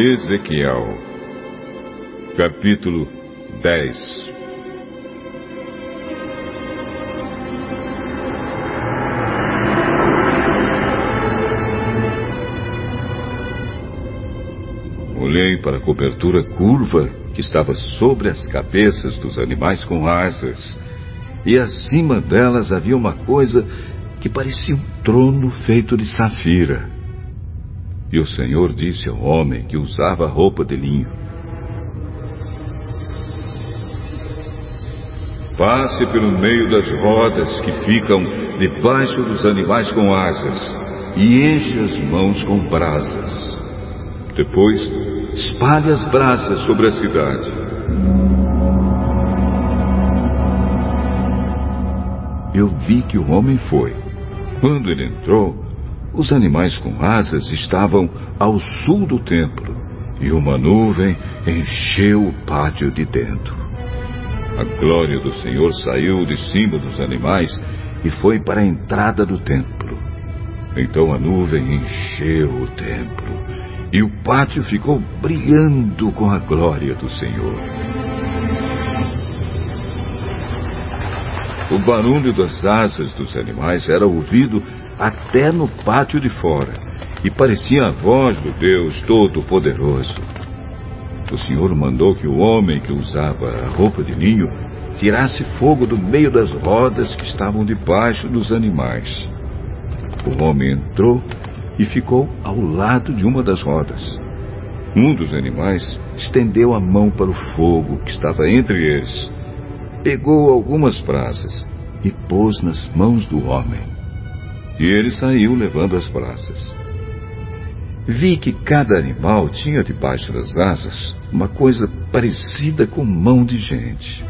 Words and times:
Ezequiel, 0.00 0.96
capítulo 2.36 3.08
10 3.60 4.32
Olhei 15.16 15.56
para 15.60 15.78
a 15.78 15.80
cobertura 15.80 16.44
curva 16.44 17.08
que 17.34 17.40
estava 17.40 17.74
sobre 17.74 18.28
as 18.28 18.46
cabeças 18.46 19.18
dos 19.18 19.36
animais 19.36 19.84
com 19.84 20.06
asas, 20.06 20.78
e 21.44 21.58
acima 21.58 22.20
delas 22.20 22.70
havia 22.70 22.96
uma 22.96 23.14
coisa 23.24 23.66
que 24.20 24.28
parecia 24.28 24.76
um 24.76 25.02
trono 25.02 25.50
feito 25.66 25.96
de 25.96 26.06
safira. 26.06 26.97
E 28.10 28.18
o 28.18 28.26
Senhor 28.26 28.72
disse 28.72 29.08
ao 29.08 29.20
homem 29.20 29.64
que 29.66 29.76
usava 29.76 30.26
roupa 30.26 30.64
de 30.64 30.76
linho: 30.76 31.08
Passe 35.58 36.06
pelo 36.12 36.32
meio 36.38 36.70
das 36.70 36.88
rodas 36.88 37.60
que 37.60 37.72
ficam 37.84 38.22
debaixo 38.58 39.22
dos 39.22 39.44
animais 39.44 39.92
com 39.92 40.14
asas 40.14 40.76
e 41.16 41.42
enche 41.42 41.80
as 41.80 41.98
mãos 42.08 42.42
com 42.44 42.66
brasas. 42.68 43.58
Depois, 44.34 44.80
espalhe 45.32 45.90
as 45.90 46.04
brasas 46.10 46.60
sobre 46.60 46.86
a 46.86 46.92
cidade. 46.92 47.52
Eu 52.54 52.68
vi 52.86 53.02
que 53.02 53.18
o 53.18 53.30
homem 53.30 53.58
foi. 53.68 53.94
Quando 54.60 54.90
ele 54.90 55.06
entrou, 55.06 55.67
os 56.18 56.32
animais 56.32 56.76
com 56.78 57.00
asas 57.00 57.48
estavam 57.52 58.10
ao 58.40 58.58
sul 58.58 59.06
do 59.06 59.20
templo 59.20 59.72
e 60.20 60.32
uma 60.32 60.58
nuvem 60.58 61.16
encheu 61.46 62.26
o 62.26 62.32
pátio 62.44 62.90
de 62.90 63.04
dentro. 63.04 63.54
A 64.58 64.64
glória 64.64 65.20
do 65.20 65.32
Senhor 65.34 65.72
saiu 65.76 66.26
de 66.26 66.36
cima 66.50 66.76
dos 66.76 66.98
animais 66.98 67.48
e 68.02 68.10
foi 68.10 68.40
para 68.40 68.62
a 68.62 68.66
entrada 68.66 69.24
do 69.24 69.38
templo. 69.38 69.96
Então 70.76 71.12
a 71.12 71.18
nuvem 71.18 71.76
encheu 71.76 72.50
o 72.50 72.66
templo 72.66 73.38
e 73.92 74.02
o 74.02 74.10
pátio 74.24 74.64
ficou 74.64 75.00
brilhando 75.22 76.10
com 76.10 76.28
a 76.28 76.40
glória 76.40 76.96
do 76.96 77.08
Senhor. 77.10 77.54
O 81.70 81.78
barulho 81.78 82.32
das 82.32 82.64
asas 82.64 83.12
dos 83.12 83.36
animais 83.36 83.88
era 83.88 84.04
ouvido 84.04 84.60
até 84.98 85.52
no 85.52 85.68
pátio 85.84 86.20
de 86.20 86.28
fora, 86.28 86.72
e 87.24 87.30
parecia 87.30 87.86
a 87.86 87.92
voz 87.92 88.36
do 88.40 88.50
Deus 88.58 89.00
Todo-Poderoso. 89.02 90.14
O 91.32 91.38
Senhor 91.38 91.74
mandou 91.74 92.14
que 92.14 92.26
o 92.26 92.38
homem 92.38 92.80
que 92.80 92.92
usava 92.92 93.48
a 93.48 93.68
roupa 93.68 94.02
de 94.02 94.12
linho 94.12 94.48
tirasse 94.98 95.44
fogo 95.58 95.86
do 95.86 95.96
meio 95.96 96.30
das 96.30 96.50
rodas 96.50 97.14
que 97.14 97.24
estavam 97.24 97.64
debaixo 97.64 98.28
dos 98.28 98.52
animais. 98.52 99.28
O 100.26 100.42
homem 100.42 100.72
entrou 100.72 101.22
e 101.78 101.84
ficou 101.84 102.28
ao 102.42 102.60
lado 102.60 103.14
de 103.14 103.24
uma 103.24 103.42
das 103.42 103.62
rodas. 103.62 104.18
Um 104.96 105.14
dos 105.14 105.32
animais 105.32 105.82
estendeu 106.16 106.74
a 106.74 106.80
mão 106.80 107.10
para 107.10 107.30
o 107.30 107.54
fogo 107.54 107.98
que 107.98 108.10
estava 108.10 108.48
entre 108.48 108.82
eles, 108.82 109.30
pegou 110.02 110.50
algumas 110.50 110.98
brasas 111.02 111.64
e 112.02 112.10
pôs 112.10 112.60
nas 112.62 112.90
mãos 112.96 113.26
do 113.26 113.46
homem. 113.46 113.97
E 114.78 114.84
ele 114.84 115.10
saiu 115.10 115.54
levando 115.54 115.96
as 115.96 116.08
brasas. 116.08 116.76
Vi 118.06 118.36
que 118.38 118.52
cada 118.52 118.98
animal 118.98 119.48
tinha 119.50 119.82
debaixo 119.82 120.32
das 120.32 120.56
asas 120.56 121.14
uma 121.32 121.48
coisa 121.48 121.88
parecida 122.10 122.86
com 122.86 123.04
mão 123.04 123.44
de 123.44 123.58
gente. 123.58 124.24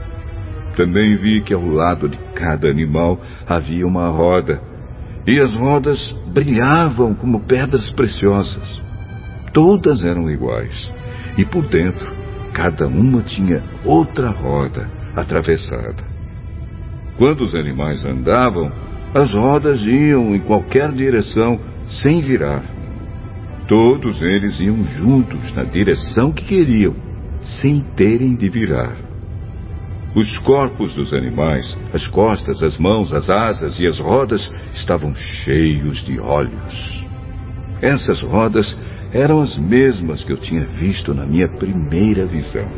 Também 0.75 1.17
vi 1.17 1.43
que 1.43 1.55
ao 1.55 1.65
lado 1.65 2.09
de 2.09 2.19
cada 2.34 2.69
animal 2.69 3.21
havia 3.47 3.87
uma 3.87 4.09
roda, 4.09 4.61
e 5.27 5.39
as 5.39 5.55
rodas 5.55 6.00
brilhavam 6.33 7.15
como 7.15 7.41
pedras 7.41 7.91
preciosas. 7.91 8.81
Todas 9.53 10.05
eram 10.05 10.31
iguais, 10.31 10.91
e 11.37 11.45
por 11.45 11.67
dentro 11.69 12.17
cada 12.53 12.89
uma 12.89 13.22
tinha 13.22 13.62
outra 13.84 14.31
roda 14.31 14.91
atravessada. 15.15 16.05
Quando 17.17 17.43
os 17.43 17.55
animais 17.55 18.05
andavam, 18.05 18.72
as 19.15 19.33
rodas 19.33 19.83
iam 19.83 20.35
em 20.35 20.41
qualquer 20.41 20.93
direção 20.93 21.59
sem 21.87 22.21
virar. 22.21 22.63
Todos 23.67 24.21
eles 24.21 24.61
iam 24.61 24.85
juntos 24.85 25.53
na 25.55 25.65
direção 25.65 26.33
que 26.33 26.45
queriam, 26.45 26.95
sem 27.41 27.81
terem 27.97 28.35
de 28.35 28.49
virar. 28.49 28.97
Os 30.15 30.39
corpos 30.39 30.95
dos 30.95 31.13
animais, 31.13 31.77
as 31.93 32.07
costas, 32.09 32.63
as 32.63 32.79
mãos, 32.79 33.13
as 33.13 33.29
asas 33.29 33.79
e 33.79 33.87
as 33.87 33.99
rodas 33.99 34.51
estavam 34.73 35.15
cheios 35.15 36.03
de 36.05 36.19
olhos. 36.19 37.07
Essas 37.81 38.23
rodas 38.23 38.77
eram 39.13 39.41
as 39.41 39.57
mesmas 39.57 40.25
que 40.25 40.33
eu 40.33 40.39
tinha 40.39 40.67
visto 40.67 41.15
na 41.15 41.25
minha 41.25 41.49
primeira 41.49 42.27
visão. 42.27 42.69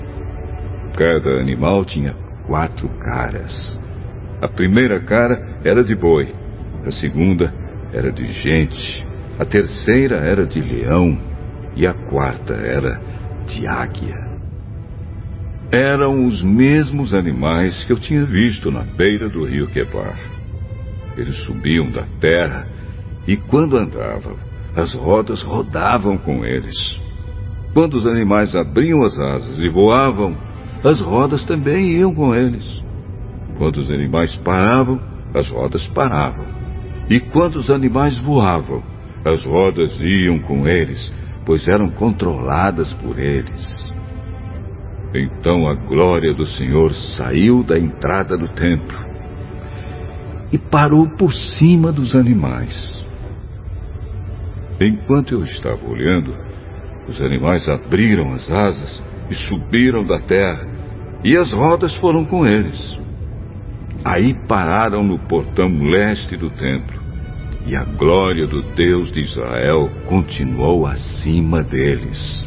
Cada 0.97 1.41
animal 1.41 1.85
tinha 1.85 2.15
quatro 2.47 2.89
caras. 2.99 3.79
A 4.41 4.49
primeira 4.49 5.01
cara 5.01 5.61
era 5.65 5.85
de 5.85 5.95
boi, 5.95 6.35
a 6.87 6.91
segunda 6.91 7.53
era 7.93 8.11
de 8.11 8.27
gente, 8.27 9.07
a 9.39 9.45
terceira 9.45 10.17
era 10.17 10.47
de 10.47 10.61
leão 10.61 11.19
e 11.77 11.87
a 11.87 11.93
quarta 11.93 12.55
era 12.55 13.01
de 13.47 13.67
águia. 13.67 14.31
Eram 15.71 16.25
os 16.25 16.43
mesmos 16.43 17.15
animais 17.15 17.85
que 17.85 17.93
eu 17.93 18.01
tinha 18.01 18.25
visto 18.25 18.71
na 18.71 18.83
beira 18.83 19.29
do 19.29 19.45
rio 19.45 19.69
Quebar. 19.69 20.19
Eles 21.17 21.37
subiam 21.45 21.91
da 21.91 22.07
terra 22.19 22.67
e, 23.27 23.37
quando 23.37 23.77
andavam, 23.77 24.37
as 24.75 24.95
rodas 24.95 25.43
rodavam 25.43 26.17
com 26.17 26.45
eles. 26.45 26.77
Quando 27.75 27.95
os 27.95 28.07
animais 28.07 28.57
abriam 28.57 29.03
as 29.05 29.19
asas 29.19 29.59
e 29.59 29.69
voavam, 29.69 30.37
as 30.83 30.99
rodas 31.01 31.45
também 31.45 31.93
iam 31.93 32.15
com 32.15 32.35
eles. 32.35 32.83
Quando 33.61 33.77
os 33.77 33.91
animais 33.91 34.35
paravam, 34.37 34.99
as 35.35 35.47
rodas 35.51 35.87
paravam. 35.89 36.47
E 37.11 37.21
quando 37.21 37.57
os 37.57 37.69
animais 37.69 38.19
voavam, 38.19 38.83
as 39.23 39.45
rodas 39.45 40.01
iam 40.01 40.39
com 40.39 40.67
eles, 40.67 41.13
pois 41.45 41.69
eram 41.69 41.91
controladas 41.91 42.91
por 42.95 43.19
eles. 43.19 43.69
Então 45.15 45.69
a 45.69 45.75
glória 45.75 46.33
do 46.33 46.47
Senhor 46.47 46.95
saiu 47.19 47.63
da 47.63 47.79
entrada 47.79 48.35
do 48.35 48.49
templo 48.49 48.99
e 50.51 50.57
parou 50.57 51.07
por 51.19 51.31
cima 51.31 51.93
dos 51.93 52.15
animais. 52.15 52.75
Enquanto 54.81 55.35
eu 55.35 55.45
estava 55.45 55.87
olhando, 55.87 56.33
os 57.07 57.21
animais 57.21 57.69
abriram 57.69 58.33
as 58.33 58.51
asas 58.51 59.03
e 59.29 59.35
subiram 59.35 60.07
da 60.07 60.19
terra, 60.21 60.67
e 61.23 61.37
as 61.37 61.53
rodas 61.53 61.95
foram 61.97 62.25
com 62.25 62.47
eles. 62.47 62.99
Aí 64.05 64.35
pararam 64.49 65.03
no 65.03 65.19
portão 65.19 65.69
leste 65.83 66.37
do 66.37 66.49
templo, 66.51 67.01
e 67.67 67.77
a 67.77 67.85
glória 67.85 68.47
do 68.47 68.63
Deus 68.75 69.13
de 69.13 69.21
Israel 69.21 69.91
continuou 70.07 70.87
acima 70.87 71.63
deles. 71.63 72.43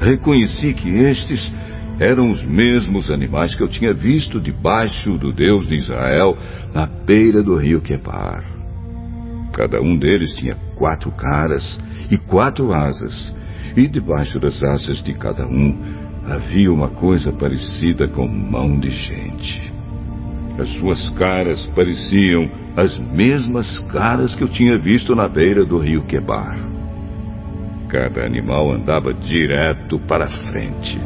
Reconheci 0.00 0.74
que 0.74 0.88
estes 0.88 1.50
eram 1.98 2.28
os 2.28 2.44
mesmos 2.44 3.10
animais 3.10 3.54
que 3.54 3.62
eu 3.62 3.68
tinha 3.68 3.94
visto 3.94 4.38
debaixo 4.38 5.16
do 5.16 5.32
Deus 5.32 5.66
de 5.66 5.76
Israel 5.76 6.36
na 6.74 6.86
beira 6.86 7.42
do 7.42 7.56
rio 7.56 7.80
Quebar. 7.80 8.44
Cada 9.52 9.80
um 9.80 9.96
deles 9.96 10.34
tinha 10.34 10.56
quatro 10.74 11.10
caras 11.12 11.78
e 12.10 12.18
quatro 12.18 12.72
asas, 12.74 13.34
e 13.76 13.86
debaixo 13.86 14.38
das 14.38 14.62
asas 14.62 15.02
de 15.02 15.14
cada 15.14 15.46
um 15.46 15.74
havia 16.26 16.72
uma 16.72 16.88
coisa 16.88 17.32
parecida 17.32 18.08
com 18.08 18.26
mão 18.26 18.78
de 18.78 18.90
gente. 18.90 19.73
As 20.58 20.68
suas 20.78 21.10
caras 21.10 21.66
pareciam 21.74 22.48
as 22.76 22.98
mesmas 22.98 23.78
caras 23.90 24.34
que 24.34 24.42
eu 24.42 24.48
tinha 24.48 24.78
visto 24.78 25.14
na 25.14 25.28
beira 25.28 25.64
do 25.64 25.78
rio 25.78 26.02
Quebar. 26.02 26.58
Cada 27.88 28.24
animal 28.24 28.72
andava 28.72 29.12
direto 29.12 29.98
para 30.00 30.28
frente. 30.50 31.00